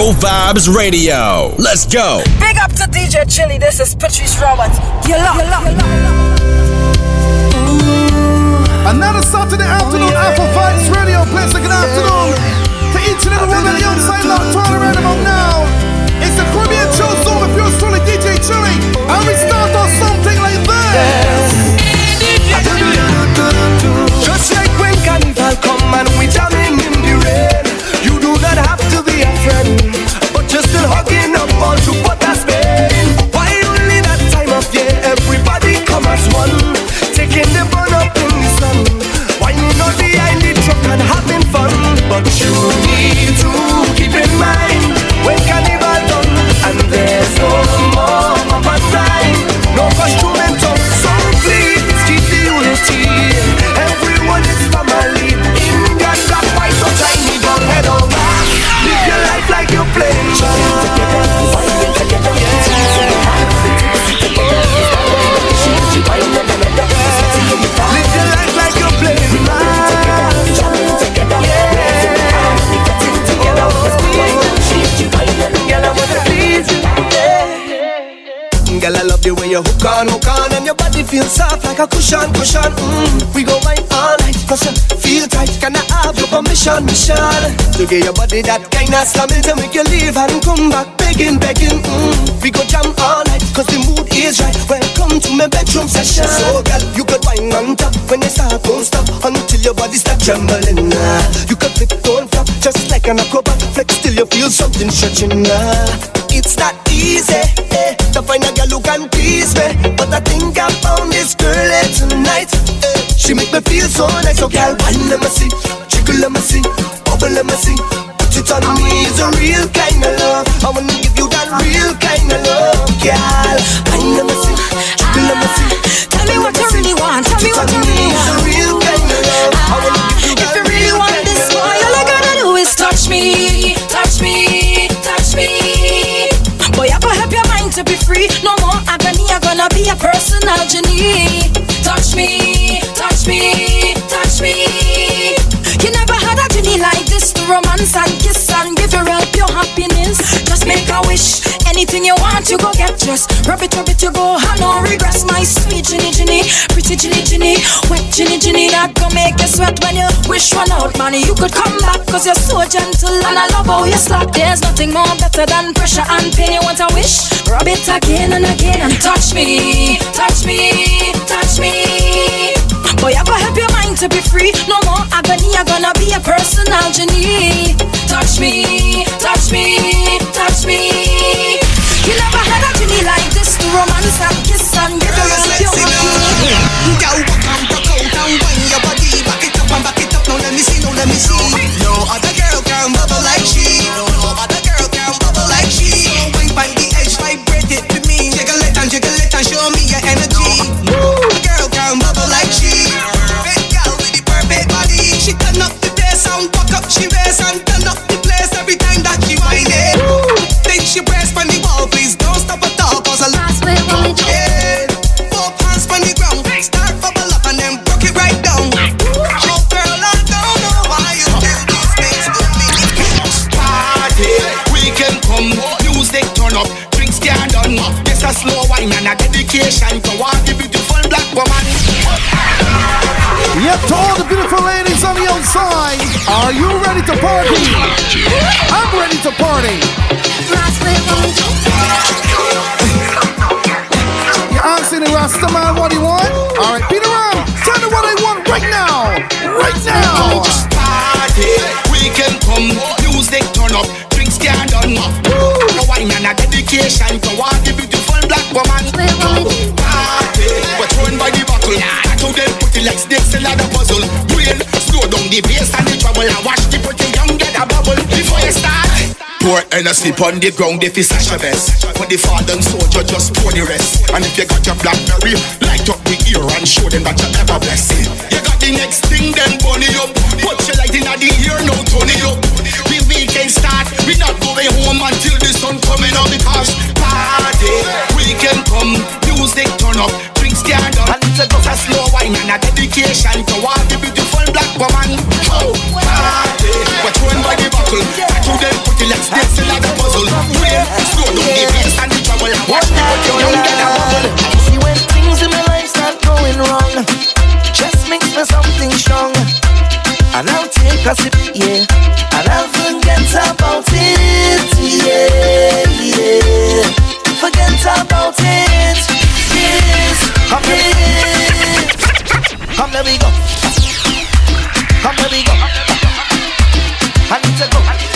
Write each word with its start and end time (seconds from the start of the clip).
Afro 0.00 0.16
Vibes 0.16 0.64
Radio. 0.74 1.52
Let's 1.60 1.84
go. 1.84 2.24
Big 2.40 2.56
up 2.56 2.72
to 2.80 2.88
DJ 2.88 3.28
Chilly. 3.28 3.58
This 3.58 3.80
is 3.80 3.94
Patrice 3.94 4.40
Roberts. 4.40 4.80
You 5.04 5.20
love, 5.20 5.36
you 5.36 5.44
love, 5.52 5.68
you 5.68 5.76
love. 5.76 5.92
Another 8.88 9.20
Saturday 9.20 9.68
oh, 9.68 9.76
afternoon, 9.76 10.16
Afro 10.16 10.48
Vibes 10.56 10.88
Radio 10.96 11.20
plays 11.28 11.52
a 11.52 11.60
good 11.60 11.68
afternoon 11.68 12.32
to 12.32 12.98
each 13.12 13.28
and 13.28 13.36
every 13.36 13.52
one 13.52 13.60
of 13.60 13.76
the 13.76 13.84
outside 13.84 14.24
locked 14.24 14.56
on 14.56 14.72
around 14.72 14.96
about 14.96 15.20
now. 15.20 15.68
It's 16.24 16.32
the 16.32 16.48
Caribbean 16.48 16.88
Chill 16.96 17.12
Zone 17.20 17.44
with 17.44 17.52
yours 17.60 17.76
truly, 17.76 18.00
DJ 18.08 18.40
Chilly. 18.40 18.80
And 19.04 19.20
we 19.28 19.36
start 19.36 19.68
off 19.76 19.92
something 20.00 20.40
like 20.40 20.64
this. 20.64 21.76
Just 24.24 24.48
like 24.56 24.72
when 24.80 24.96
carnival 25.04 25.52
come 25.60 25.92
and 25.92 26.08
we 26.16 26.24
jamming 26.32 26.59
be 29.02 29.22
a 29.22 29.99
Feels 81.10 81.32
soft 81.32 81.64
like 81.66 81.80
a 81.80 81.88
cushion, 81.88 82.22
cushion 82.38 82.70
mm. 82.70 83.34
We 83.34 83.42
go 83.42 83.58
wine 83.66 83.82
all 83.90 84.14
night, 84.22 84.38
cause 84.46 84.62
you 84.62 84.70
feel 85.02 85.26
tight 85.26 85.50
Can 85.58 85.74
I 85.74 85.82
have 86.06 86.14
your 86.14 86.30
permission, 86.30 86.86
mission 86.86 87.18
To 87.74 87.82
get 87.82 88.06
your 88.06 88.14
body 88.14 88.46
that 88.46 88.62
kind 88.70 88.94
of 88.94 89.10
slamming 89.10 89.42
To 89.42 89.58
make 89.58 89.74
you 89.74 89.82
leave 89.90 90.14
and 90.14 90.38
come 90.38 90.70
back 90.70 90.86
begging, 91.02 91.42
begging 91.42 91.82
mm. 91.82 92.14
We 92.38 92.54
go 92.54 92.62
jam 92.62 92.94
all 93.02 93.26
night, 93.26 93.42
cause 93.50 93.66
the 93.66 93.82
mood 93.90 94.06
is 94.14 94.38
right 94.38 94.54
Welcome 94.70 95.18
to 95.18 95.30
my 95.34 95.50
bedroom 95.50 95.90
session 95.90 96.30
So 96.30 96.62
girl, 96.62 96.82
you 96.94 97.02
could 97.02 97.26
wine 97.26 97.50
on 97.58 97.74
top 97.74 97.90
When 98.06 98.22
you 98.22 98.30
start, 98.30 98.62
don't 98.62 98.86
stop 98.86 99.02
Until 99.26 99.66
your 99.66 99.74
body 99.74 99.98
start 99.98 100.22
trembling. 100.22 100.94
You 101.50 101.58
could 101.58 101.74
flip, 101.74 101.90
don't 102.06 102.30
flop 102.30 102.46
Just 102.62 102.86
like 102.86 103.10
an 103.10 103.18
acrobat 103.18 103.58
Flex 103.74 103.98
till 103.98 104.14
you 104.14 104.30
feel 104.30 104.46
something 104.46 104.94
stretching. 104.94 105.42
It's 106.30 106.56
not 106.56 106.78
easy 106.86 107.42
eh, 107.74 107.98
to 108.14 108.22
find 108.22 108.44
a 108.46 108.54
girl 108.54 108.78
who 108.78 108.80
can 108.80 109.08
please 109.10 109.50
me, 109.58 109.74
I 110.20 110.22
think 110.28 110.52
I 110.60 110.68
found 110.84 111.08
this 111.08 111.32
girl 111.32 111.48
here 111.48 111.88
tonight. 111.96 112.52
She 113.16 113.32
make 113.32 113.48
me 113.56 113.60
feel 113.64 113.88
so 113.88 114.04
nice, 114.20 114.36
so 114.36 114.52
girl, 114.52 114.76
wine 114.84 115.00
let 115.08 115.16
me 115.16 115.32
see, 115.32 115.48
jiggle 115.88 116.20
let 116.20 116.28
me 116.28 116.44
see, 116.44 116.60
bubble 117.08 117.32
let 117.32 117.48
me 117.48 117.56
see. 117.56 117.72
Put 118.20 118.36
it 118.36 118.52
on 118.52 118.76
me 118.84 119.08
is 119.08 119.16
a 119.16 119.32
real 119.40 119.64
kind 119.72 119.96
of 120.04 120.12
love. 120.20 120.44
I 120.60 120.68
wanna 120.76 120.92
give 121.00 121.16
you 121.16 121.24
that 121.32 121.48
real 121.64 121.96
kind 121.96 122.28
of 122.28 122.36
love, 122.44 122.84
girl. 123.00 123.56
Wine 123.88 124.12
let 124.20 124.28
me 124.28 124.36
see, 124.44 124.56
jiggle 125.00 125.24
let 125.24 125.40
me 125.40 125.48
see. 125.56 125.72
Tell 126.12 126.26
me 126.28 126.36
what 126.36 126.52
you 126.52 126.68
really 126.68 126.92
want. 127.00 127.24
Tell 127.24 127.40
me 127.40 127.50
what 127.56 127.72
you 127.72 127.80
really 127.80 128.12
is 128.12 128.20
a 128.20 128.36
want. 128.36 128.44
real 128.44 128.76
kind 128.76 129.08
of 129.08 129.20
love. 129.24 129.52
I 129.56 129.76
wanna 129.80 130.04
give 130.20 130.36
you 130.36 130.36
If 130.36 130.44
that 130.44 130.52
you 130.52 130.62
really 130.68 130.84
real 130.84 130.96
want 131.00 131.16
kind 131.16 131.24
this 131.32 131.48
of 131.48 131.56
boy, 131.56 131.64
love. 131.64 131.80
all 131.80 131.96
I 131.96 132.04
gotta 132.04 132.32
do 132.44 132.48
is 132.60 132.70
touch 132.76 133.08
me, 133.08 133.72
touch 133.88 134.20
me, 134.20 134.84
touch 135.00 135.32
me. 135.32 136.28
Boy, 136.76 136.92
I 136.92 137.00
go 137.00 137.08
help 137.08 137.32
your 137.32 137.46
mind 137.48 137.72
to 137.80 137.88
be 137.88 137.96
free. 137.96 138.28
No 138.44 138.52
A 139.90 139.96
personal 139.96 140.68
genie. 140.68 141.50
Touch 141.82 142.14
me, 142.14 142.78
touch 142.94 143.26
me, 143.26 143.94
touch 144.08 144.40
me. 144.40 145.34
You 145.82 145.90
never 145.90 146.14
had 146.14 146.38
a 146.38 146.46
genie 146.54 146.78
like 146.78 147.06
this 147.06 147.32
to 147.32 147.42
romance 147.50 147.96
and 147.96 148.12
kiss 148.22 148.39
happiness. 149.70 150.18
Just 150.44 150.66
make 150.66 150.88
a 150.90 151.00
wish, 151.06 151.46
anything 151.66 152.04
you 152.04 152.14
want, 152.18 152.50
you 152.50 152.58
go 152.58 152.72
get. 152.72 152.98
Just 152.98 153.30
rub 153.46 153.62
it, 153.62 153.74
rub 153.74 153.88
it, 153.88 154.02
you 154.02 154.12
go. 154.12 154.38
have 154.38 154.58
no 154.58 154.82
regrets, 154.82 155.24
my 155.24 155.42
sweet 155.42 155.86
Ginny 155.86 156.10
Ginny, 156.10 156.42
pretty 156.70 156.96
Ginny 156.96 157.22
Ginny, 157.22 157.56
wet 157.88 158.04
Ginny 158.12 158.38
Ginny. 158.38 158.68
That 158.70 158.94
go 158.98 159.06
make 159.14 159.38
you 159.38 159.46
sweat 159.46 159.78
when 159.84 159.96
you 159.96 160.08
wish 160.28 160.52
one 160.54 160.70
out, 160.72 160.96
man. 160.98 161.14
You 161.14 161.34
could 161.34 161.52
come 161.52 161.76
back, 161.78 162.06
cause 162.06 162.26
you're 162.26 162.38
so 162.38 162.62
gentle 162.66 163.14
and 163.14 163.36
I 163.38 163.46
love 163.54 163.66
how 163.66 163.84
you 163.84 163.98
slap. 163.98 164.32
There's 164.32 164.62
nothing 164.62 164.92
more 164.92 165.14
better 165.22 165.46
than 165.46 165.74
pressure 165.74 166.06
and 166.18 166.32
pain. 166.34 166.52
You 166.52 166.62
want 166.62 166.80
a 166.80 166.88
wish? 166.94 167.30
Rub 167.46 167.66
it 167.66 167.86
again 167.86 168.32
and 168.34 168.46
again 168.46 168.80
and 168.82 168.94
touch 169.00 169.34
me, 169.34 169.98
touch 170.12 170.46
me, 170.46 171.14
touch 171.30 171.58
me. 171.62 172.54
Boy, 172.98 173.14
I 173.14 173.22
go 173.24 173.32
help 173.32 173.56
your 173.56 173.69
to 173.96 174.08
be 174.08 174.20
free. 174.20 174.52
No 174.68 174.78
more 174.86 175.02
agony, 175.10 175.50
I'm 175.56 175.66
gonna 175.66 175.92
be 175.98 176.12
a 176.12 176.20
personal 176.20 176.86
genie. 176.92 177.74
Touch 178.06 178.38
me, 178.38 179.04
touch 179.18 179.50
me, 179.50 180.18
touch 180.30 180.66
me. 180.66 181.58
You 182.06 182.14
never 182.14 182.38
had 182.38 182.62
a 182.66 182.70
genie 182.78 183.02
like 183.02 183.28
this 183.34 183.56
to 183.58 183.66
romance 183.74 184.20
and 184.20 184.38
kiss 184.46 184.76
and 184.78 185.00
give 185.00 185.10
your 185.10 185.26
help 185.26 185.60
your 185.60 185.74
happy. 185.74 186.60
Girl, 187.02 187.18
walk 187.18 187.44
and 187.50 187.64
broke 187.68 187.90
out 187.90 188.30
and 188.30 188.38
wind 188.38 188.70
your 188.70 188.80
body 188.80 189.22
Back 189.26 189.42
it 189.44 189.58
up 189.58 189.70
and 189.70 189.84
back 189.84 190.00
it 190.00 190.14
up, 190.14 190.26
now 190.28 190.36
let 190.36 190.52
me 190.52 190.58
see, 190.58 190.80
now 190.82 190.92
let 190.94 191.08
me 191.08 191.14
see 191.14 191.79
ladies 235.50 235.56
on 235.56 235.66
the 235.66 235.90
outside, 235.90 235.98
are 236.28 236.52
you 236.52 236.68
ready 236.84 237.02
to 237.02 237.16
party? 237.18 237.54
I'm 238.70 238.90
ready 238.98 239.18
to 239.22 239.30
party. 239.34 239.76
You 244.52 244.60
asking 244.62 245.00
the 245.00 245.10
Rasta 245.14 245.48
man 245.52 245.76
what 245.76 245.92
he 245.92 245.98
want? 245.98 246.30
All 246.58 246.78
right, 246.78 246.84
beat 246.90 247.02
around. 247.02 247.46
Tell 247.64 247.78
me 247.80 247.88
what 247.90 248.04
I 248.04 248.14
want 248.22 248.48
right 248.48 248.62
now. 248.70 249.10
Right 249.58 249.84
now. 249.86 250.42
Party, 250.70 251.50
weekend 251.90 252.40
come, 252.42 252.70
music 253.02 253.42
turn 253.52 253.74
up, 253.74 253.86
drinks 254.10 254.38
get 254.38 254.54
done. 254.70 254.94
No 254.94 255.82
wine 255.88 256.10
and 256.10 256.26
a 256.26 256.34
dedication 256.34 257.20
to 257.20 257.30
all 257.40 257.56
the 257.64 257.72
beautiful 257.76 258.20
black 258.28 258.46
woman. 258.54 258.84
Party, 259.76 260.46
we're 260.78 260.90
thrown 260.94 261.18
by 261.18 261.30
the 261.30 261.42
buckle. 261.46 261.74
Tattoo 262.06 262.32
them 262.34 262.50
pretty 262.60 262.86
like 262.86 262.98
snakes 262.98 263.34
in 263.34 263.42
the 263.42 263.66
puzzle. 263.74 264.29
The 265.30 265.38
bass 265.46 265.70
and 265.78 265.86
the 265.86 265.94
trouble. 265.94 266.26
And 266.26 266.42
watch 266.42 266.66
the 266.74 266.82
pretty 266.82 267.06
young 267.14 267.38
get 267.38 267.54
a 267.54 267.62
bubble 267.62 267.94
before 268.10 268.42
you 268.42 268.50
start. 268.50 269.14
Pour 269.38 269.62
Hennessy 269.70 270.10
on 270.10 270.42
the 270.42 270.50
ground 270.50 270.82
if 270.82 270.98
it's 270.98 271.06
such 271.06 271.30
a 271.30 271.38
best. 271.38 271.86
When 272.02 272.10
the 272.10 272.18
fallen 272.18 272.58
soldier 272.58 273.06
just 273.06 273.30
pour 273.38 273.54
the 273.54 273.62
rest. 273.62 274.10
And 274.10 274.26
if 274.26 274.34
you 274.34 274.42
got 274.50 274.66
your 274.66 274.74
blackberry, 274.82 275.38
light 275.62 275.86
up 275.86 276.02
the 276.02 276.18
ear 276.34 276.42
and 276.42 276.66
show 276.66 276.90
them 276.90 277.06
that 277.06 277.14
you're 277.14 277.30
ever 277.46 277.62
blessed. 277.62 278.10
You 278.34 278.42
got 278.42 278.58
the 278.58 278.74
next 278.74 279.06
thing, 279.06 279.30
then 279.30 279.54
bunny 279.62 279.94
up. 280.02 280.10
Put 280.42 280.66
your 280.66 280.74
light 280.82 280.98
in 280.98 281.06
the 281.06 281.30
ear, 281.46 281.62
turn 281.62 282.10
it 282.10 282.26
up. 282.26 282.42
The 282.90 282.98
weekend 283.06 283.54
start, 283.54 283.86
we 284.10 284.18
not 284.18 284.34
going 284.42 284.66
home 284.82 284.98
until 284.98 285.38
the 285.38 285.54
sun 285.54 285.78
coming 285.86 286.10
up 286.18 286.26
Because 286.26 286.74
party, 286.98 287.70
weekend 288.18 288.66
come, 288.66 288.98
music 289.30 289.70
turn 289.78 289.94
up 290.02 290.29
scandal 290.60 291.04
And 291.08 291.20
it's 291.24 291.40
just 291.40 291.52
a 291.52 291.74
slow 291.74 292.04
wine 292.12 292.36
and 292.36 292.52
a 292.52 292.56
dedication 292.60 293.40
To 293.48 293.56
all 293.64 293.82
the 293.88 293.96
beautiful 293.96 294.44
black 294.52 294.70
woman. 294.76 295.16
Oh, 295.48 295.72
party. 295.96 296.72
We're 297.02 297.14
thrown 297.16 297.40
by 297.40 297.56
the 297.56 297.68
buckle. 297.72 298.04
I 298.04 298.38
you 298.44 298.54
them 298.60 298.76
pretty 298.84 299.06
like 299.08 299.24
snakes 299.24 299.56
in 299.56 299.66
like 299.68 299.84
a 299.84 299.92
puzzle. 299.96 300.24
You 300.24 300.60
them 300.60 300.84
slow 301.16 301.28
down 301.32 301.48
the 301.48 301.64
bass 301.72 301.96
and 302.00 302.10
the 302.12 302.18
trouble. 302.24 302.52
And 302.52 302.64
watch 302.68 302.88
me 302.92 303.00
put 303.00 303.20
your 303.24 303.38
young 303.40 303.58
girl 303.64 303.80
a 303.80 303.88
bubble 303.96 304.26
See 304.68 304.78
when 304.84 304.96
things 305.16 305.40
in 305.40 305.50
my 305.50 305.62
life 305.72 305.88
start 305.88 306.16
going 306.20 306.58
wrong 306.60 306.94
Just 307.72 308.08
mix 308.12 308.28
me 308.36 308.42
something 308.44 308.92
strong. 309.00 309.32
And 310.36 310.46
I'll 310.46 310.68
take 310.68 311.04
a 311.06 311.14
sip, 311.16 311.34
yeah. 311.54 311.84
And 312.36 312.46
I'll 312.48 312.68
forget 312.70 313.26
about 313.50 313.79
here 323.04 323.12
we 323.12 323.18
go. 323.18 323.28
Come 325.00 325.16
here 325.16 325.28
we 325.30 325.42
go. 325.42 325.52
I 327.32 327.40
need 327.42 327.56
to 327.56 327.68
go. 327.70 328.09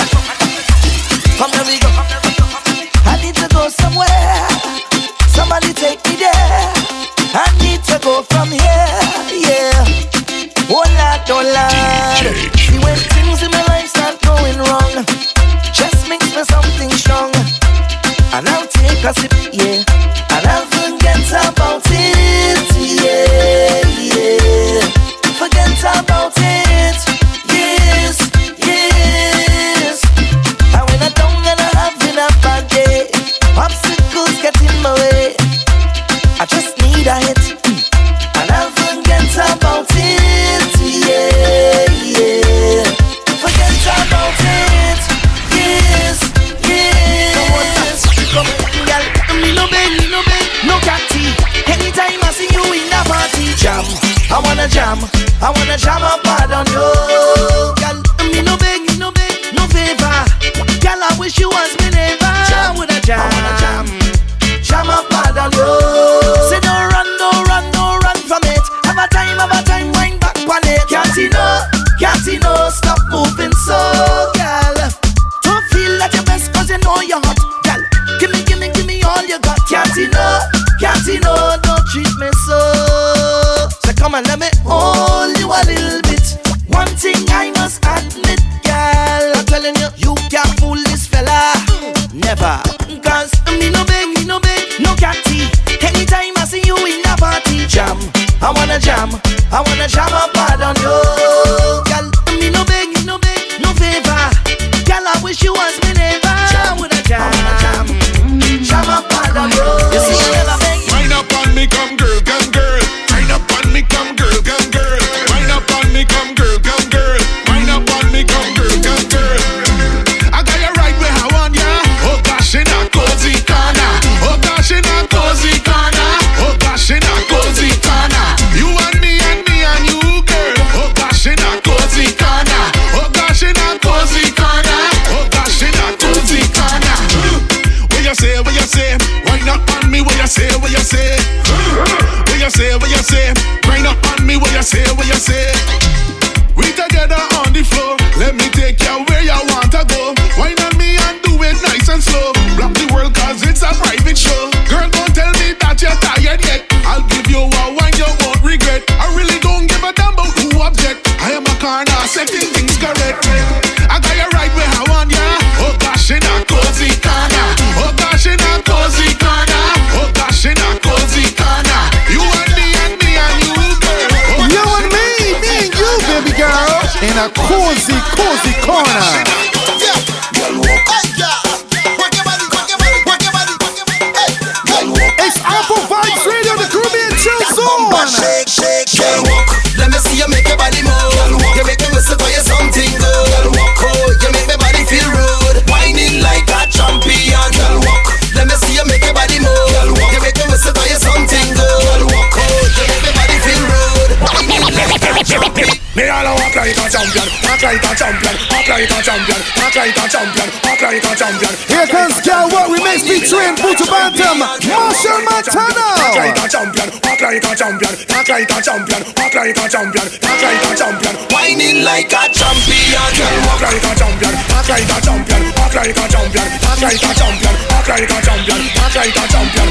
champion. 209.15 209.43
Talk 209.55 209.75
like 209.77 209.95
a 209.95 210.07
champion. 210.11 210.49
Talk 210.63 210.83
like 210.83 211.05
a 211.05 211.13
champion. 211.15 211.55
Here 211.71 211.87
comes 211.87 212.19
girl, 212.27 212.49
What 212.51 212.67
We 212.71 212.83
Mix 212.83 213.07
featuring 213.07 213.55
Bantam, 213.55 214.39
Marshall 214.43 215.23
Montana. 215.23 215.87
Like 216.19 216.35
a 216.35 216.47
champion. 216.51 216.89
Like 216.99 217.23
a 217.23 217.55
champion. 217.55 217.95
Like 218.11 218.29
a 218.29 218.59
champion. 218.59 219.03
Like 219.15 219.39
a 219.39 219.67
champion. 219.71 220.07
Like 220.19 220.67
a 220.67 220.75
champion. 220.75 221.15
Whining 221.31 221.85
like 221.85 222.11
a 222.11 222.23
champion. 222.35 222.91
Like 222.91 223.87
a 223.87 223.95
champion. 223.95 224.35
Like 224.55 224.83
a 224.83 224.99
champion. 224.99 225.45
Like 225.55 225.95
a 225.95 226.07
champion. 226.11 226.49
Like 226.83 226.99
a 226.99 227.15
champion. 227.15 227.55
Like 227.87 228.11
a 228.11 228.19
champion. 228.19 228.63
Like 228.95 229.15
a 229.15 229.27
champion 229.31 229.64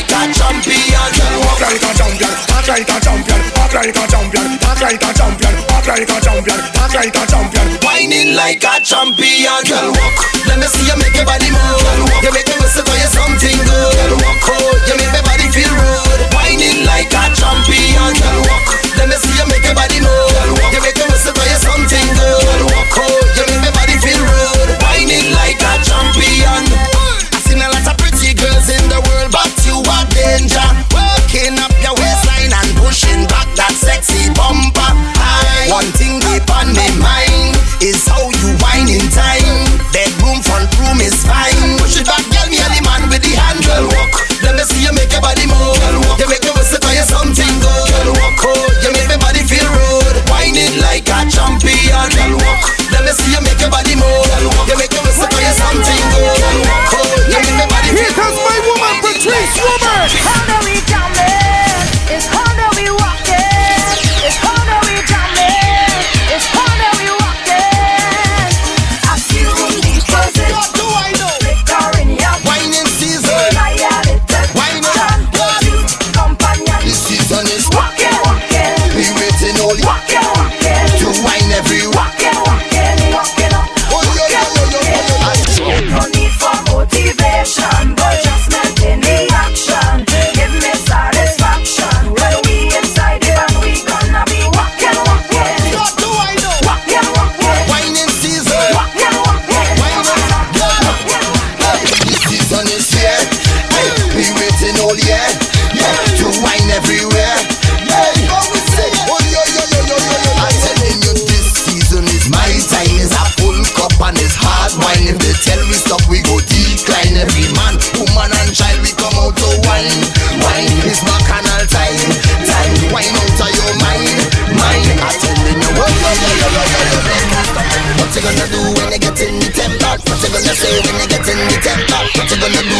like 0.00 0.32
a 0.32 0.32
champion. 0.32 1.12
Walk 1.44 1.60
like 1.60 1.82
a 1.82 1.90
champion. 1.92 2.32
Talk 2.48 2.68
like 2.68 2.88
a 2.88 2.96
champion. 3.04 3.40
Walk 3.56 3.74
like 3.74 3.96
a 3.96 4.04
champion. 4.08 4.48
Talk 4.58 4.80
like 4.80 5.02
a 5.02 5.10
champion. 5.12 5.54
Walk 5.68 5.86
like 5.86 6.08
a 6.08 6.16
champion. 6.20 6.60
Talk 6.72 6.94
like 6.94 7.16
a 7.16 7.24
champion. 7.28 7.66
Whining 7.84 8.32
like 8.34 8.64
a 8.64 8.80
champion. 8.80 9.60
Girl 9.68 9.92
walk. 9.92 10.18
Let 10.48 10.56
me 10.56 10.66
see 10.72 10.88
you 10.88 10.96
make 10.96 11.12
your 11.12 11.28
body 11.28 11.52
move. 11.52 11.80
Girl 11.84 12.00
walk. 12.08 12.22
You 12.24 12.32
make 12.32 12.48
me 12.48 12.56
whistle 12.64 12.84
for 12.88 12.96
you 12.96 13.08
something 13.12 13.58
good. 13.60 13.92
Girl 13.92 14.16
walk. 14.24 14.40
Oh, 14.48 14.72
you 14.88 14.94
make 14.96 15.12
my 15.12 15.20
body 15.20 15.48
feel 15.52 15.68
rude. 15.68 16.22
Whining 16.32 16.88
like 16.88 17.12
a 17.12 17.24
champion. 17.36 18.12
Girl 18.16 18.40
walk. 18.48 18.68
Let 18.96 19.08
me 19.12 19.16
see 19.20 19.36
you 19.36 19.46
make 19.52 19.64
your 19.68 19.76
body 19.76 20.00
move. 20.00 20.29
pushing 33.00 33.24
back 33.32 33.48
that 33.56 33.72
sexy 33.72 34.28
bumper. 34.36 34.92
I, 35.16 35.72
one 35.72 35.88
thing 35.96 36.20
deep 36.20 36.44
on 36.52 36.68
my 36.76 36.88
mind 37.00 37.56
is 37.80 37.96
how 38.04 38.28
you 38.28 38.52
wind 38.60 38.92
in 38.92 39.08
time. 39.08 39.64
Bedroom, 39.88 40.44
front 40.44 40.68
room 40.76 41.00
is 41.00 41.16
fine. 41.24 41.80
Push 41.80 41.96
it 41.96 42.04
back, 42.04 42.20
girl, 42.28 42.44
me 42.52 42.60
and 42.60 42.72
the 42.76 42.82
man 42.84 43.08
with 43.08 43.24
the 43.24 43.32
hand. 43.40 43.64
Girl, 43.64 43.88
walk. 43.88 44.12
Let 44.44 44.60
me 44.60 44.64
see 44.68 44.84
you 44.84 44.92
make 44.92 45.08
your 45.16 45.24
body 45.24 45.48
move. 45.48 45.80
Girl, 45.80 45.96
walk. 46.04 46.20
You 46.20 46.28
make 46.28 46.44
me 46.44 46.52
whistle 46.52 46.76
for 46.76 46.92
you 46.92 47.04
something 47.08 47.54
good. 47.64 47.88
Girl, 47.88 48.12
walk. 48.20 48.36
Oh, 48.44 48.68
you 48.84 48.92
make 48.92 49.08
my 49.08 49.16
body 49.16 49.40
feel 49.48 49.64
rude. 49.64 50.20
Whining 50.28 50.76
like 50.84 51.08
a 51.08 51.24
champion. 51.24 52.19
to 132.30 132.36
the 132.36 132.48
number 132.54 132.79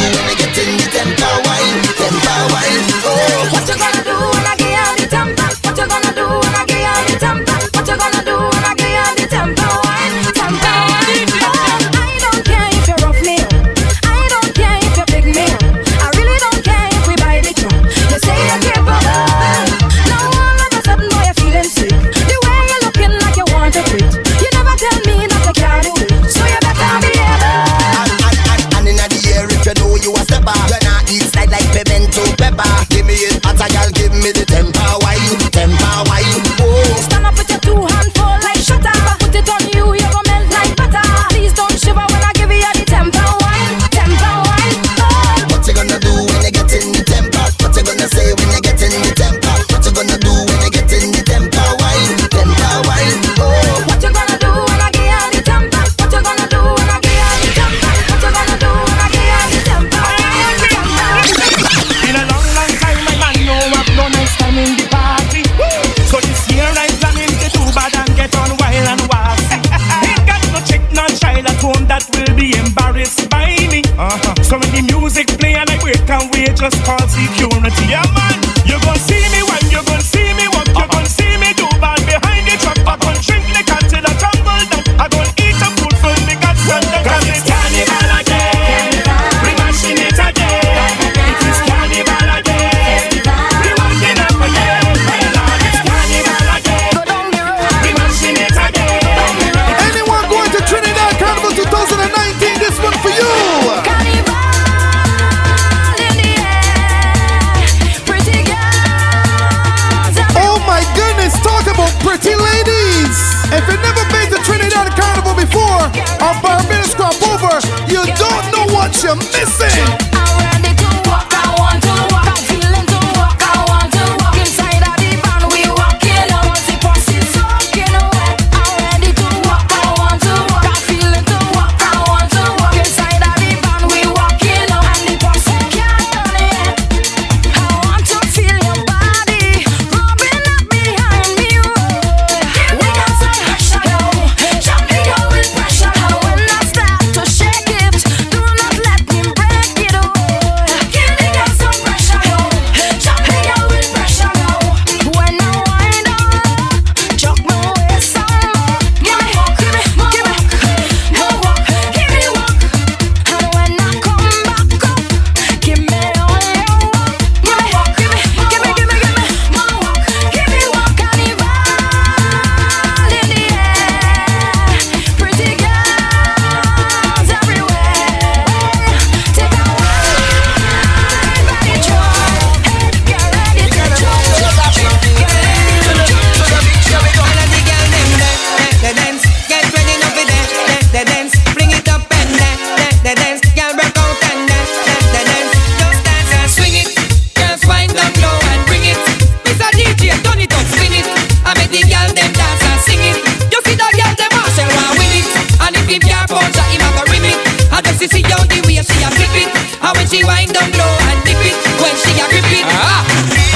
she 210.21 210.27
wind 210.27 210.53
down 210.53 210.71
low 210.73 210.97
and 211.09 211.25
dip 211.25 211.41
it 211.41 211.57
when 211.81 211.95
she 211.97 212.13
a 212.21 212.27
grip 212.29 212.53
it. 212.53 212.65
Ah. 212.67 213.05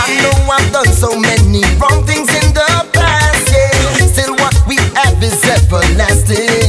I 0.05 0.09
know 0.23 0.53
I've 0.53 0.73
done 0.73 0.93
so 0.93 1.19
many 1.19 1.63
wrong 1.79 2.05
things 2.07 2.33
in 2.33 2.55
the 2.55 2.69
past, 2.93 3.53
yeah. 3.53 4.07
Still, 4.07 4.35
what 4.37 4.57
we 4.67 4.77
have 4.97 5.23
is 5.23 5.45
everlasting. 5.45 6.64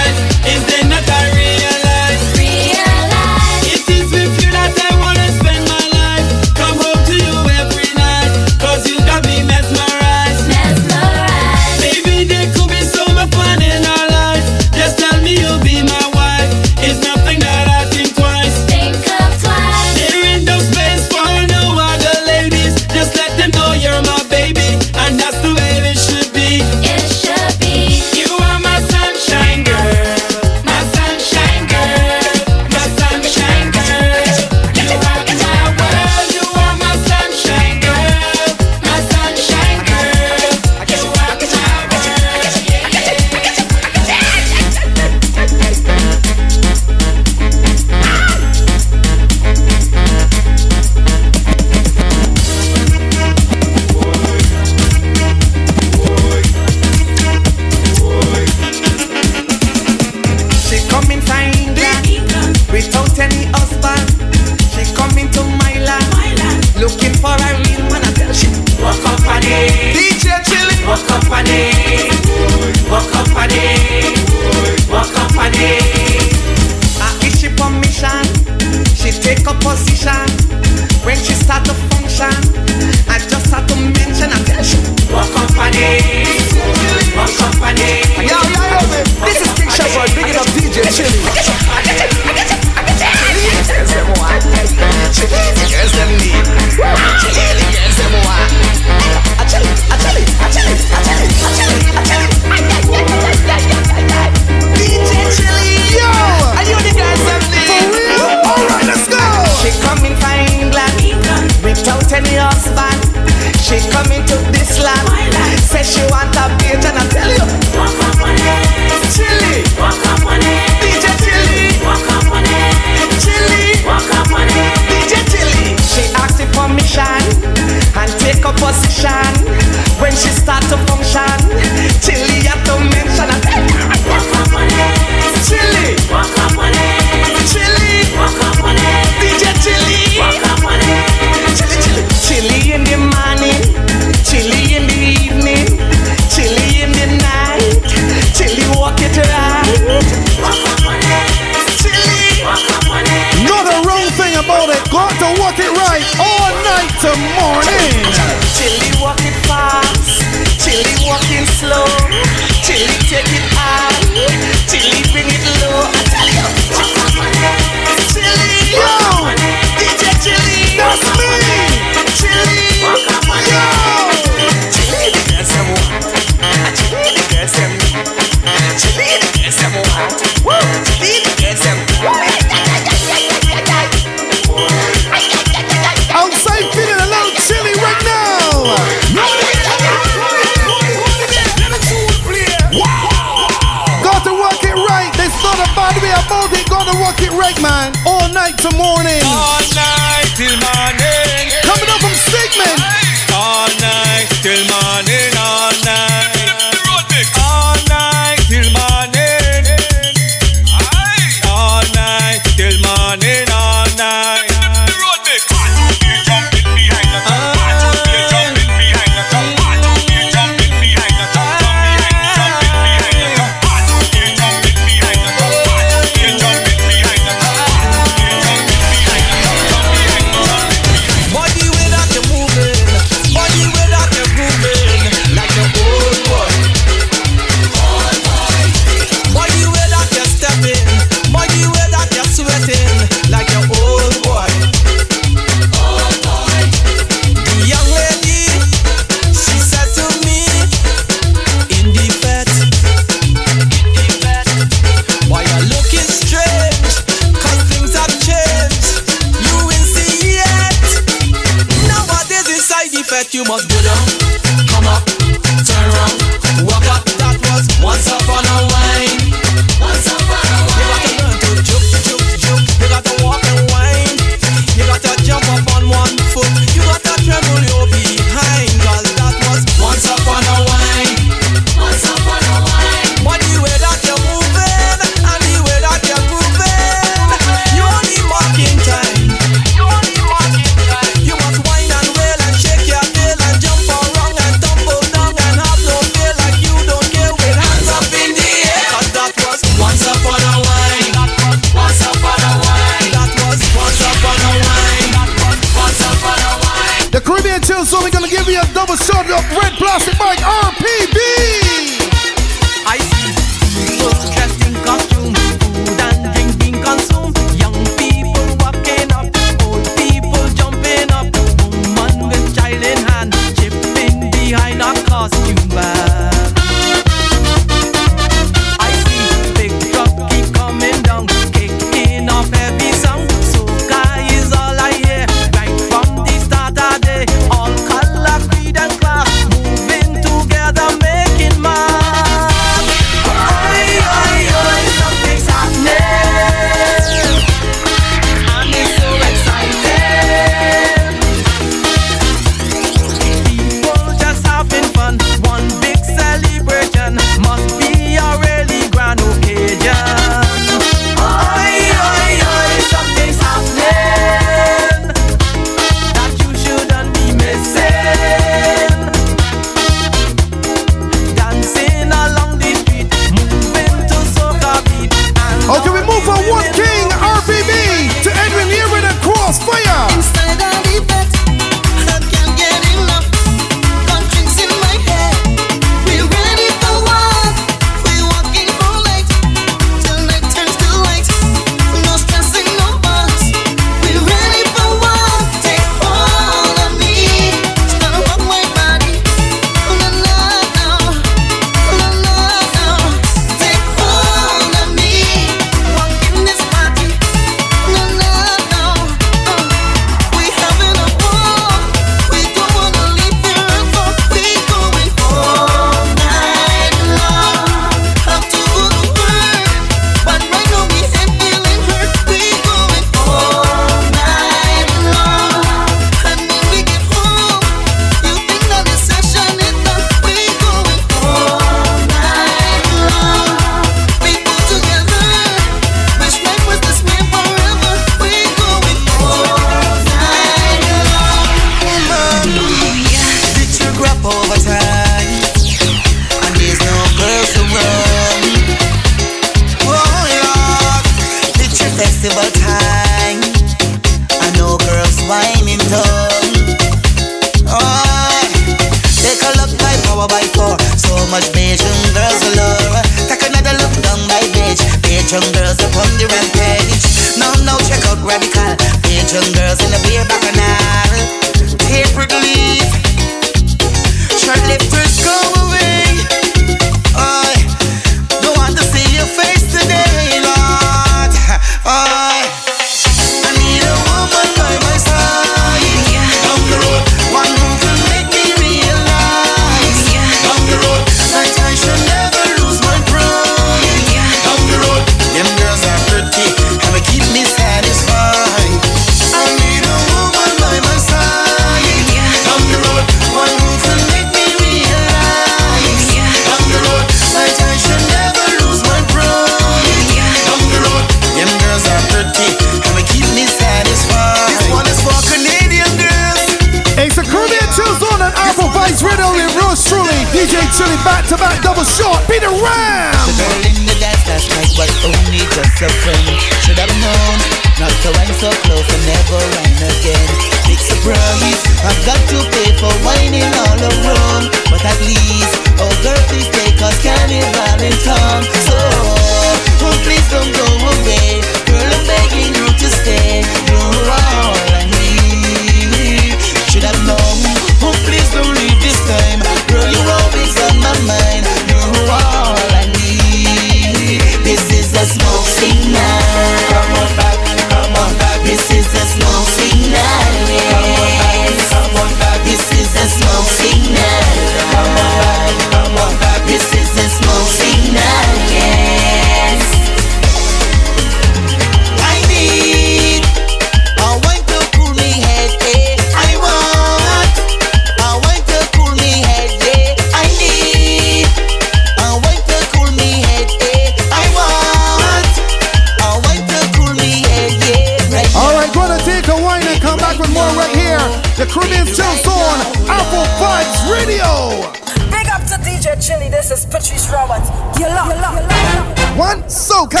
and 590.24 590.32
more 590.32 590.48
right 590.56 590.72
here. 590.72 591.04
The 591.36 591.44
Caribbean 591.44 591.86
still 591.86 592.32
on 592.32 592.60
Afro 592.88 593.22
Vibes 593.36 593.80
Radio. 593.92 594.64
Big 595.12 595.28
up 595.28 595.44
to 595.52 595.56
DJ 595.60 596.00
Chilly. 596.00 596.28
This 596.28 596.50
is 596.50 596.64
Patrice 596.64 597.10
Roberts. 597.12 597.48
You 597.78 597.86
love, 597.92 598.08
you 598.08 598.18
love, 598.20 598.34
you 598.40 598.46
love. 598.48 599.18
One 599.18 599.42
soca. 599.44 600.00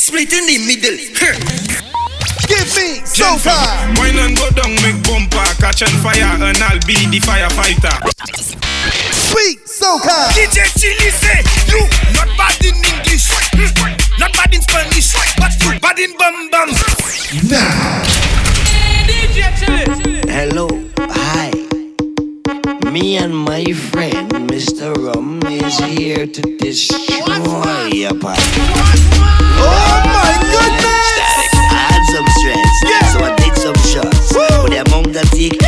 Split 0.00 0.32
in 0.32 0.46
the 0.48 0.58
middle. 0.64 0.96
Give 2.48 2.68
me 2.76 3.04
soca. 3.04 3.56
Wine 3.98 4.18
and 4.18 4.36
go 4.36 4.48
down, 4.50 4.72
make 4.80 5.02
bumper, 5.04 5.44
catch 5.60 5.82
on 5.82 5.94
fire, 6.00 6.36
and 6.40 6.58
I'll 6.58 6.80
be 6.86 6.96
the 7.12 7.20
firefighter. 7.20 7.96
Sweet 9.12 9.68
so 9.68 9.98
soca. 9.98 10.32
DJ 10.32 10.64
Chilly 10.78 11.10
say 11.12 11.44
you 11.68 11.84
not 12.16 12.28
bad 12.38 12.56
in 12.64 12.76
English. 12.76 13.28
Not 14.18 14.32
bad 14.32 14.54
in 14.54 14.62
Spanish, 14.62 15.12
but 15.36 15.52
you 15.60 15.78
bad 15.80 15.98
in 15.98 16.16
bum 16.16 16.50
bum. 16.50 16.70
Now. 17.48 18.31
Hello, 19.60 20.66
hi. 20.98 21.50
Me 22.90 23.16
and 23.18 23.36
my 23.36 23.64
friend 23.90 24.30
Mr. 24.48 24.94
Rum 24.96 25.40
is 25.46 25.78
here 25.78 26.26
to 26.26 26.42
destroy 26.56 27.86
your 27.92 28.14
party. 28.18 28.42
Oh 29.60 30.02
my 30.08 30.32
goodness! 30.52 31.06
Static. 31.12 31.52
I 31.68 31.82
had 31.92 32.04
some 32.14 32.28
stress, 32.40 32.74
yeah. 32.88 33.04
so 33.12 33.24
I 33.24 33.36
take 33.36 33.56
some 33.56 33.76
shots. 33.84 34.32
Woo. 34.32 34.46
But 34.62 34.70
the 34.70 34.82
amount 34.88 35.16
I 35.16 35.24
take 35.36 35.60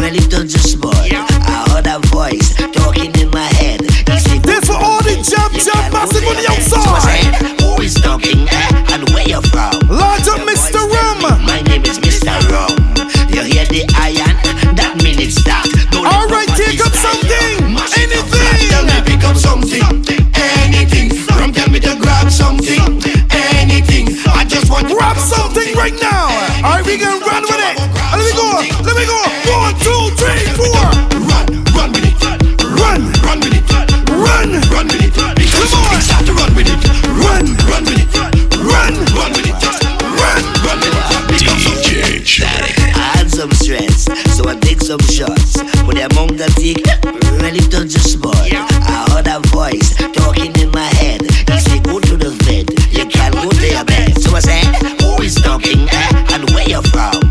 really 0.00 0.24
don't 0.28 0.48
just 0.48 0.72
spoil. 0.72 0.94
Yeah. 1.06 1.26
I 1.28 1.68
heard 1.70 1.86
a 1.86 1.98
voice 2.08 2.54
talking 2.72 3.14
in 3.20 3.30
my 3.30 3.48
head. 3.60 3.80
This 3.80 4.64
for 4.66 4.74
all 4.76 5.02
the 5.02 5.16
jump, 5.20 5.52
jump, 5.60 5.92
massive 5.92 6.24
on 6.24 6.36
the 6.36 6.46
outside. 6.48 7.60
Who 7.60 7.82
is 7.82 7.94
talking 7.94 8.48
eh? 8.48 8.94
and 8.94 9.08
where 9.10 9.28
you 9.28 9.40
from? 9.52 9.76
Large 9.88 10.28
up, 10.28 10.44
the 13.76 13.84
iron, 14.00 14.36
that 14.72 14.96
minute 15.04 15.32
stop. 15.32 15.68
Alright, 15.92 16.48
take 16.56 16.80
up 16.80 16.96
something, 16.96 17.76
anything. 18.00 18.56
Tell 18.72 18.84
me 18.88 18.96
pick 19.04 19.22
up 19.24 19.36
something, 19.36 19.84
anything. 20.32 21.12
From 21.12 21.52
tell 21.52 21.68
me 21.68 21.80
to 21.80 21.92
grab 22.00 22.30
something, 22.30 22.80
anything. 23.60 24.16
I 24.32 24.46
just 24.48 24.70
want 24.70 24.88
to 24.88 24.94
grab 24.94 25.18
something 25.18 25.76
right 25.76 25.96
now. 26.00 26.32
Alright, 26.64 26.86
we 26.86 26.96
gonna 26.96 27.20
run 27.20 27.42
with 27.42 27.60
it. 27.60 27.75
static. 42.36 42.76
I 42.94 43.16
had 43.16 43.30
some 43.30 43.50
stress, 43.52 44.04
so 44.36 44.48
I 44.48 44.56
take 44.60 44.80
some 44.80 45.00
shots. 45.08 45.56
But 45.86 45.96
the 45.96 46.08
amount 46.12 46.36
that 46.36 46.52
take 46.60 46.84
really 47.40 47.64
don't 47.72 47.88
just 47.88 48.12
spot. 48.12 48.36
I 48.36 49.08
heard 49.12 49.28
a 49.28 49.40
voice 49.48 49.96
talking 50.12 50.52
in 50.60 50.70
my 50.70 50.88
head. 51.00 51.22
He 51.22 51.58
said, 51.60 51.84
Go 51.84 51.98
to 52.00 52.16
the 52.16 52.30
vet, 52.44 52.68
you 52.92 53.06
can't 53.08 53.34
go 53.34 53.48
to 53.48 53.66
your 53.66 53.84
bed. 53.84 54.20
So 54.20 54.36
I 54.36 54.40
said, 54.40 54.68
Who 55.00 55.22
is 55.22 55.36
talking 55.36 55.88
eh? 55.88 56.34
and 56.34 56.50
where 56.50 56.68
you 56.68 56.82
from? 56.92 57.25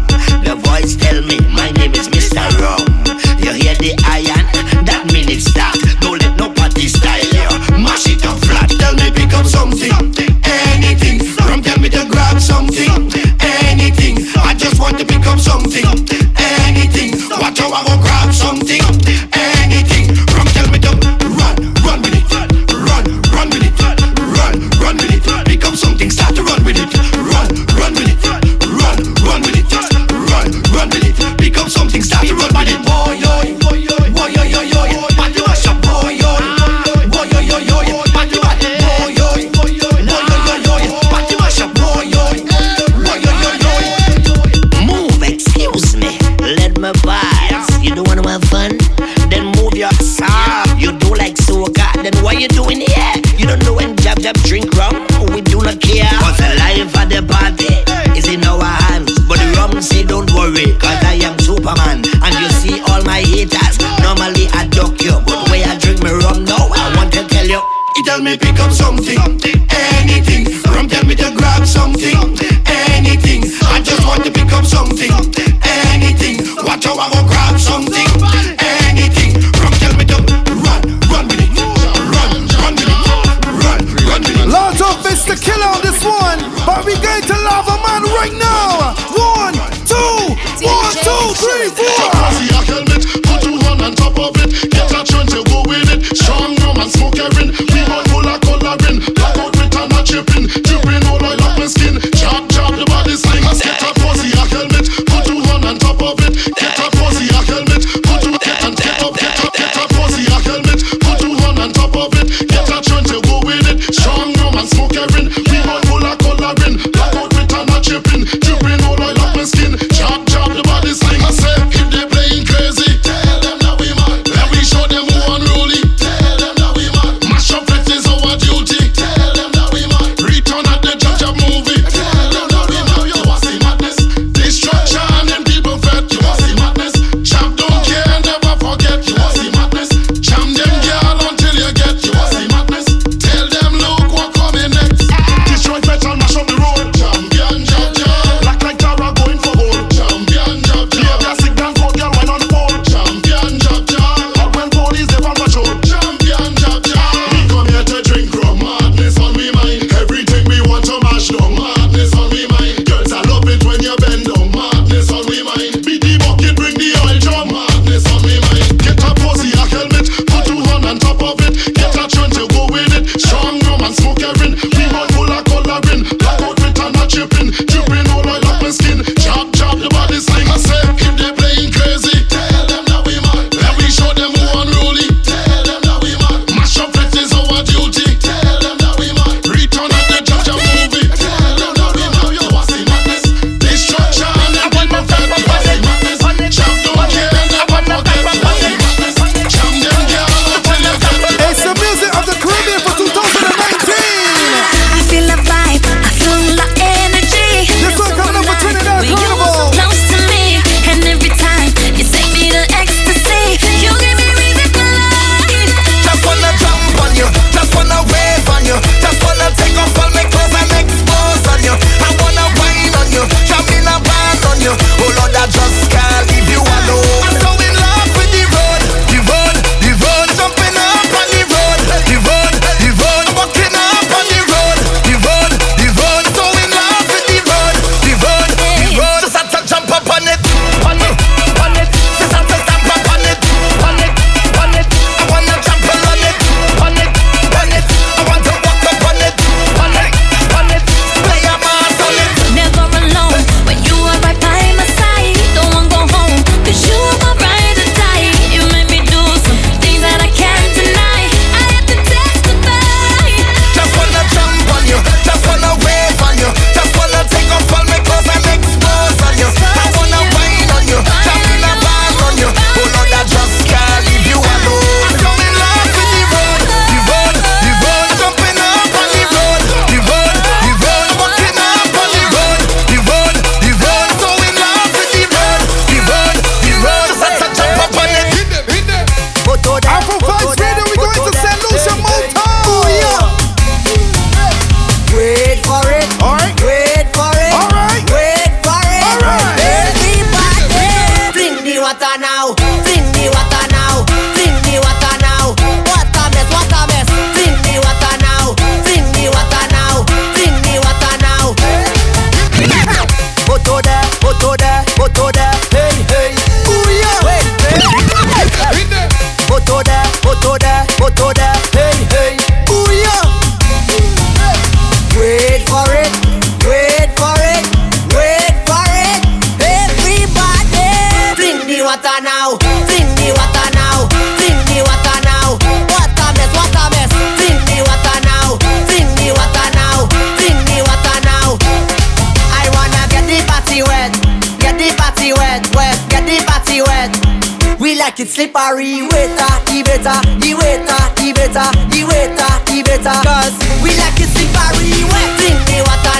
it 348.25 348.31
slippery. 348.31 349.01
Waiter, 349.01 349.53
the 349.69 349.83
better, 349.85 350.17
the 350.39 350.51
waiter, 350.57 351.01
the 351.15 351.33
better, 351.33 351.69
the 351.89 352.01
waiter, 352.09 352.53
the 352.65 352.81
better. 352.83 353.17
Cause 353.23 353.55
we 353.83 353.89
like 354.01 354.19
it 354.19 354.29
slippery. 354.33 355.03
Wet 355.11 355.29
drink 355.37 355.59
the 355.69 355.83
water. 355.85 356.14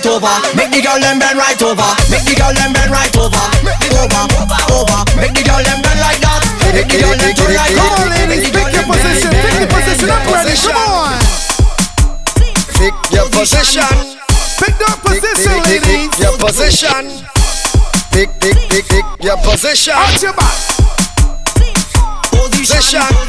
Right 0.00 0.16
over. 0.16 0.56
Make 0.56 0.72
the 0.72 0.80
girl 0.80 0.98
them 1.00 1.18
bend 1.18 1.36
right 1.36 1.60
over. 1.62 1.90
Make 2.08 2.24
the 2.24 2.34
girl 2.36 2.52
them 2.56 2.72
bend 2.72 2.90
right 2.90 3.16
over. 3.20 3.44
Over, 4.00 4.24
over. 4.72 5.00
Make 5.16 5.34
the 5.36 5.44
girl 5.44 5.60
them 5.60 5.82
bend 5.84 6.00
like 6.00 6.20
that. 6.24 6.40
Make 6.72 6.88
the 6.88 7.04
girl 7.04 7.12
them 7.12 7.34
turn 7.36 7.52
like 7.52 7.74
Come 7.76 7.84
on, 7.84 8.08
that. 8.08 8.28
Ladies, 8.32 8.48
pick 8.48 8.72
your 8.72 8.86
position. 8.88 9.30
Pick 9.36 9.60
your 9.60 9.68
position. 9.68 10.08
I'm 10.08 10.24
ready. 10.32 10.56
Come 10.56 10.80
on. 10.88 11.20
Pick 12.80 12.96
your 13.12 13.28
position. 13.28 13.92
Pick 14.56 14.74
that 14.80 14.96
position, 15.04 15.56
ladies. 15.68 15.84
pick 15.84 16.20
your 16.20 16.34
position. 16.40 17.04
Pick, 18.12 18.30
pick, 18.40 18.56
pick, 18.72 18.84
pick 18.88 19.06
your 19.20 19.36
position. 19.44 19.92
Out 19.96 20.16
your 20.22 20.32
back. 20.32 20.56
Position. 22.32 23.04
Position. 23.04 23.19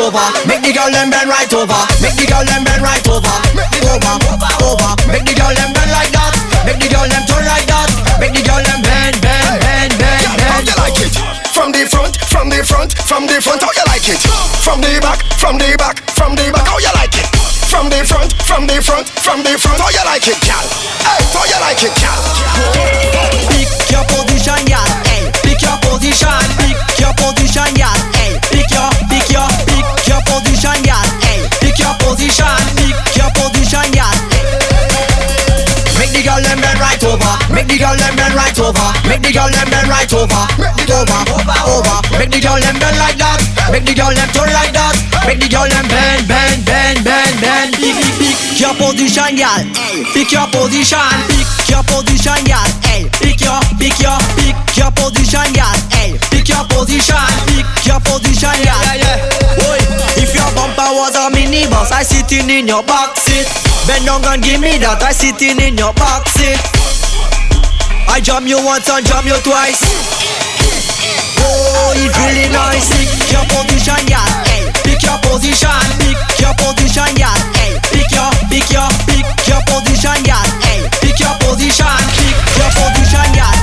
Over. 0.00 0.24
Make 0.48 0.64
the 0.64 0.72
girl 0.72 0.88
them 0.88 1.12
bend 1.12 1.28
right 1.28 1.52
over. 1.52 1.80
Make 2.00 2.16
the 2.16 2.24
girl 2.24 2.44
them 2.44 2.64
bend 2.64 2.80
right 2.80 3.04
over. 3.04 3.34
Over, 3.92 4.16
over. 4.64 4.90
Make 5.12 5.28
the 5.28 5.36
girl 5.36 5.52
them 5.52 5.70
bend 5.76 5.92
like 5.92 6.12
that. 6.16 6.32
Make 6.64 6.80
the 6.80 6.88
girl 6.88 7.04
them 7.04 7.24
turn 7.28 7.44
like 7.44 7.68
that. 7.68 7.88
Make 8.16 8.32
the 8.32 8.42
girl 8.44 8.60
them 8.64 8.80
bend, 8.80 9.20
bend, 9.20 9.60
bend, 9.60 9.92
bend, 10.00 10.24
How 10.48 10.60
you 10.64 10.76
like 10.80 11.00
it? 11.04 11.12
From 11.52 11.72
the 11.72 11.84
front, 11.84 12.16
from 12.32 12.48
the 12.48 12.64
front, 12.64 12.96
from 13.04 13.26
the 13.28 13.36
front, 13.44 13.60
how 13.60 13.72
you 13.76 13.84
like 13.92 14.08
it? 14.08 14.20
From 14.64 14.80
the 14.80 14.96
back, 15.04 15.20
from 15.36 15.60
the 15.60 15.68
back, 15.76 16.00
from 16.16 16.32
the 16.36 16.48
back, 16.48 16.64
how 16.64 16.80
you 16.80 16.92
like 16.96 17.16
it? 17.16 17.28
From 17.68 17.88
the 17.92 18.00
front, 18.04 18.32
from 18.44 18.66
the 18.66 18.80
front, 18.80 19.08
from 19.20 19.44
the 19.44 19.56
front, 19.60 19.80
how 19.80 19.90
you 19.92 20.04
like 20.08 20.24
it, 20.24 20.40
gal? 20.40 20.64
Hey, 21.04 21.20
how 21.32 21.44
you 21.44 21.58
like 21.60 21.82
it, 21.84 21.92
gal? 22.00 22.20
Pick 23.52 23.68
your 23.92 24.04
position, 24.08 24.60
yeah. 24.64 24.84
Hey, 25.04 25.28
pick 25.44 25.60
your 25.60 25.76
position. 25.84 26.40
Pick 26.56 26.89
the 37.70 37.78
girl 37.78 37.94
them 37.94 38.14
bend 38.18 38.34
right 38.34 38.58
over. 38.58 38.88
Make 39.06 39.22
the 39.22 39.30
girl 39.30 39.46
them 39.46 39.68
bend 39.70 39.86
right 39.86 40.10
over. 40.10 40.42
Over, 40.90 41.22
over. 41.70 41.96
Make 42.18 42.34
the 42.34 42.42
girl 42.42 42.58
them 42.58 42.74
bend 42.82 42.98
like 42.98 43.14
that. 43.22 43.38
Make 43.70 43.86
the 43.86 43.94
girl 43.94 44.10
them 44.10 44.26
turn 44.34 44.50
like 44.50 44.74
that. 44.74 44.98
Make 45.22 45.38
the 45.38 45.46
girl 45.46 45.70
them 45.70 45.86
bend, 45.86 46.26
bend, 46.26 46.66
bend, 46.66 46.98
bend, 47.06 47.34
bend. 47.38 47.70
Pick, 47.78 47.94
pick, 48.18 48.34
pick 48.34 48.58
your 48.58 48.74
position. 48.74 49.38
Hey, 49.38 50.02
pick 50.10 50.34
your 50.34 50.50
position. 50.50 50.98
Pick 51.30 51.70
your 51.70 51.82
position. 51.86 52.42
Hey, 52.82 53.06
pick 53.22 53.38
your, 53.38 53.60
pick 53.78 53.94
your, 54.02 54.18
pick 54.34 54.58
your 54.74 54.90
position. 54.98 55.46
Hey, 55.94 56.18
pick 56.34 56.50
your 56.50 56.66
position. 56.66 57.22
Pick 57.46 57.86
your 57.86 58.02
position, 58.02 58.56
yeah. 58.66 58.98
Yeah, 58.98 59.14
yeah. 59.14 59.70
Oi, 59.70 59.80
if 60.18 60.34
your 60.34 60.50
bumper 60.58 60.90
was 60.98 61.14
a 61.14 61.30
minibus, 61.30 61.94
I 61.94 62.02
sitting 62.02 62.50
in 62.50 62.66
your 62.66 62.82
back 62.82 63.14
seat. 63.14 63.46
Bend 63.86 64.10
down 64.10 64.26
and 64.26 64.42
give 64.42 64.58
me 64.58 64.74
that, 64.82 64.98
I 65.06 65.14
sitting 65.14 65.60
in 65.62 65.78
your 65.78 65.94
back 65.94 66.26
seat. 66.34 66.58
I 68.08 68.20
jam 68.22 68.46
you 68.46 68.58
once 68.64 68.88
and 68.88 69.04
jam 69.06 69.26
you 69.26 69.36
twice. 69.42 69.80
Oh, 71.40 71.92
it 71.96 72.12
really 72.16 72.48
nice. 72.52 72.88
Pick 72.96 73.32
your 73.32 73.44
position, 73.48 74.00
yeah. 74.08 74.24
Hey, 74.46 74.70
pick 74.84 75.02
your 75.02 75.18
position. 75.24 75.70
Pick 76.00 76.18
your 76.40 76.54
position, 76.56 77.10
yeah. 77.16 77.34
Hey, 77.56 77.78
pick 77.92 78.10
your, 78.12 78.30
pick 78.48 78.68
your, 78.70 78.88
pick 79.08 79.26
your 79.48 79.60
position, 79.66 80.18
yeah. 80.24 80.42
Hey, 80.64 80.84
pick 81.00 81.18
your 81.18 81.34
position. 81.40 82.00
Pick 82.16 82.36
your 82.56 82.70
position, 82.76 83.28
yeah. 83.34 83.59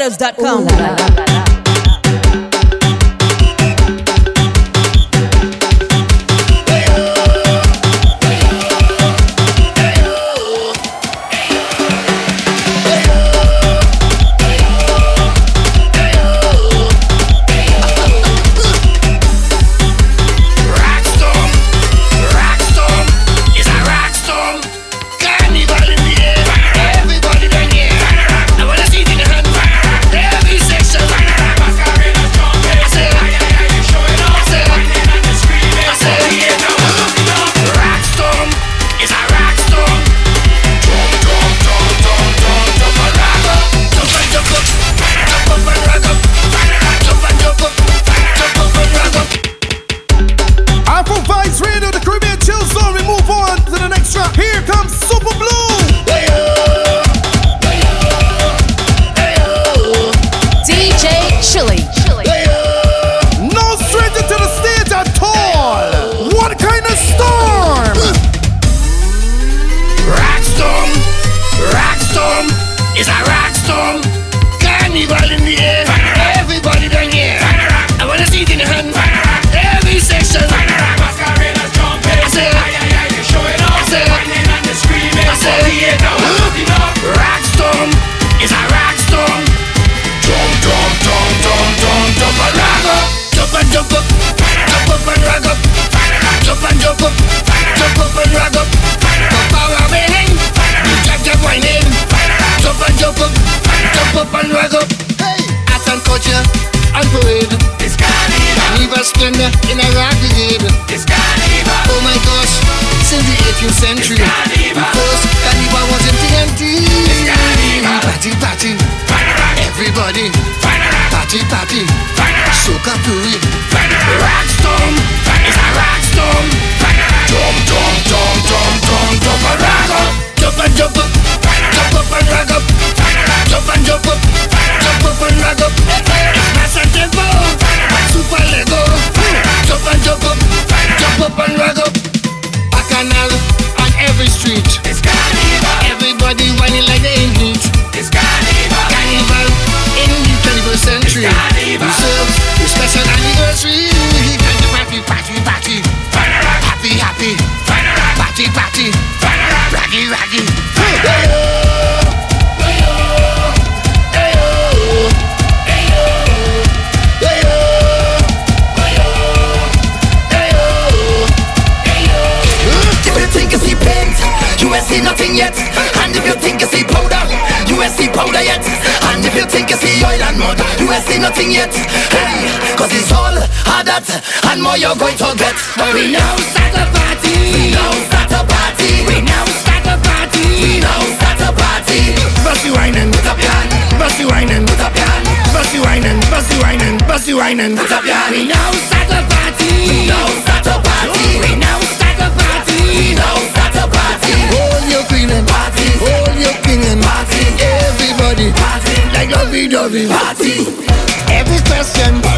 Letters.com. 0.00 1.49
London 109.30 109.69
more 184.70 184.78
you're 184.78 184.94
going 184.94 185.18
to 185.18 185.28
get. 185.34 185.56
But 185.74 185.90
we 185.94 186.14
now 186.14 186.36
start 186.54 186.74
a 186.78 186.84
party. 186.94 187.34
We 187.50 187.74
now 187.74 187.90
start 188.06 188.30
a 188.38 188.40
party. 188.46 188.90
We 189.02 189.18
now 189.26 189.44
start 189.62 189.86
a 189.90 189.96
party. 189.98 190.46
We 190.62 190.78
now 190.78 191.02
start 191.18 191.42
a 191.42 191.50
party. 191.50 192.14
Bossy 192.46 192.70
whining, 192.70 193.10
put 193.10 193.26
up 193.26 193.38
your 193.42 193.50
hand. 193.50 193.70
Bossy 193.98 194.24
whining, 194.30 194.64
put 194.70 194.78
up 194.78 194.94
your 194.94 195.10
hand. 195.10 195.26
Bossy 195.50 195.78
whining, 195.82 196.20
bossy 196.30 196.56
whining, 196.62 196.96
bossy 197.10 197.34
whining, 197.34 197.74
put 197.74 197.90
up 197.90 198.04
your 198.06 198.14
hand. 198.14 198.30
We 198.30 198.46
now 198.46 198.70
start 198.86 199.10
a 199.10 199.20
party. 199.26 199.70
We 199.90 199.98
now 200.06 200.26
start 200.46 200.66
a 200.70 200.76
party. 200.78 201.26
We 201.42 201.52
now 201.58 201.78
start 201.90 202.20
a 202.22 202.28
party. 202.30 202.78
We 202.94 203.06
now 203.18 203.36
start 203.50 203.74
a 203.74 203.84
party. 203.90 204.34
Hold 204.54 204.84
your 204.86 205.04
queen 205.10 205.30
and 205.34 205.46
party. 205.50 205.88
Hold 205.98 206.36
your 206.38 206.54
king 206.62 206.82
and 206.86 207.02
party. 207.02 207.42
Everybody 207.58 208.54
party. 208.54 208.96
Like 209.18 209.30
lovey 209.34 209.66
dovey 209.66 210.06
party. 210.06 210.54
Every 211.26 211.58
question. 211.66 212.29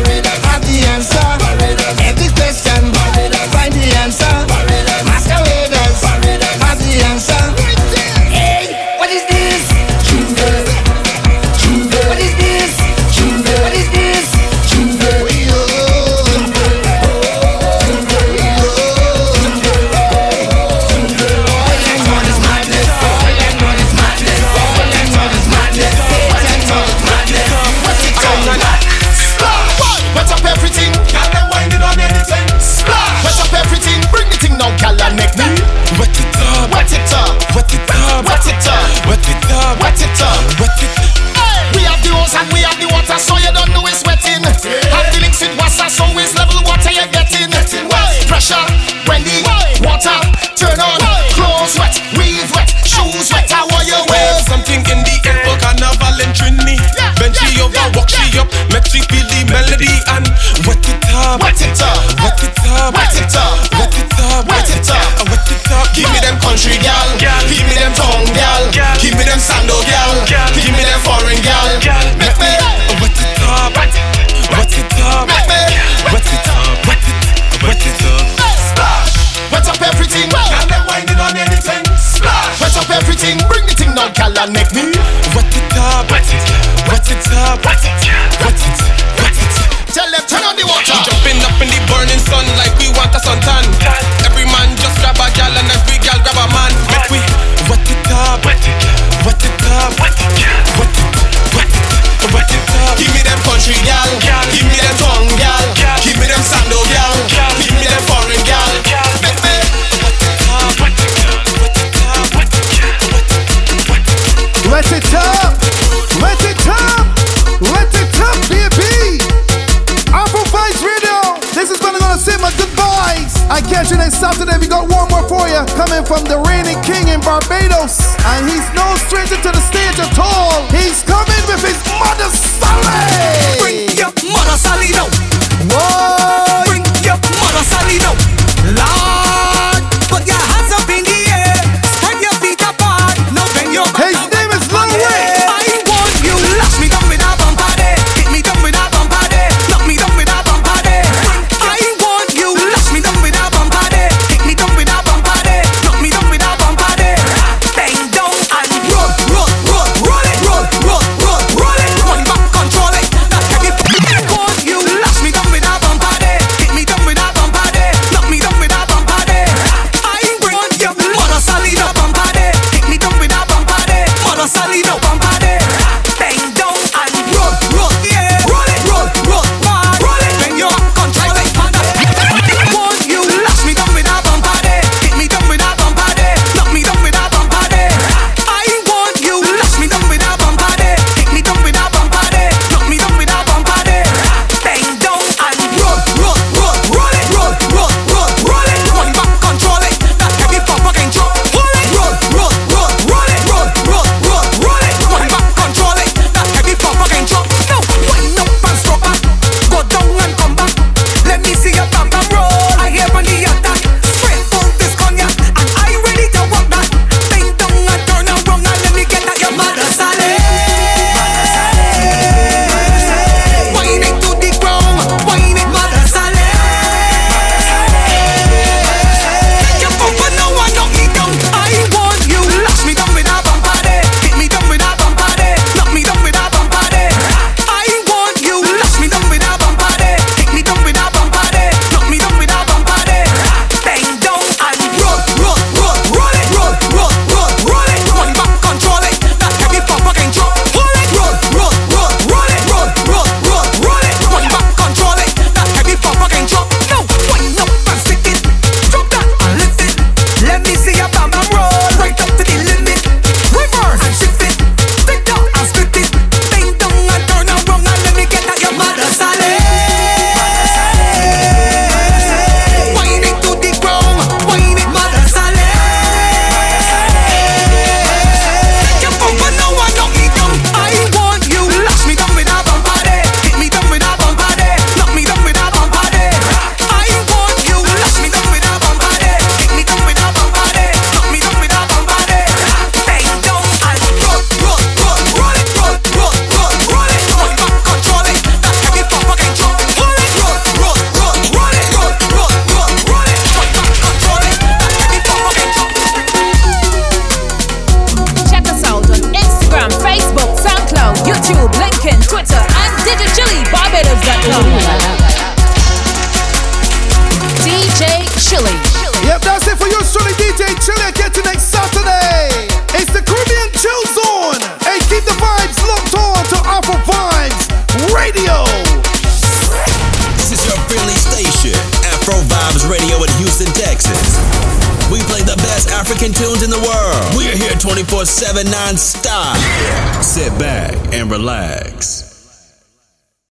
Saturday, 124.23 124.57
we 124.61 124.69
got 124.69 124.89
one 124.89 125.09
more 125.11 125.27
for 125.27 125.49
you 125.49 125.59
coming 125.75 126.05
from 126.07 126.23
the 126.31 126.39
reigning 126.47 126.81
king 126.87 127.09
in 127.09 127.19
Barbados. 127.23 127.99
And 128.23 128.47
he's 128.47 128.63
no 128.73 128.95
stranger 128.95 129.35
to 129.35 129.51
the 129.51 129.61
stage 129.67 129.99
at 129.99 130.17
all. 130.17 130.63
He's 130.71 131.03
coming 131.03 131.43
with 131.51 131.59
his 131.59 131.83
mother's 131.99 132.39
Sally. 132.39 133.92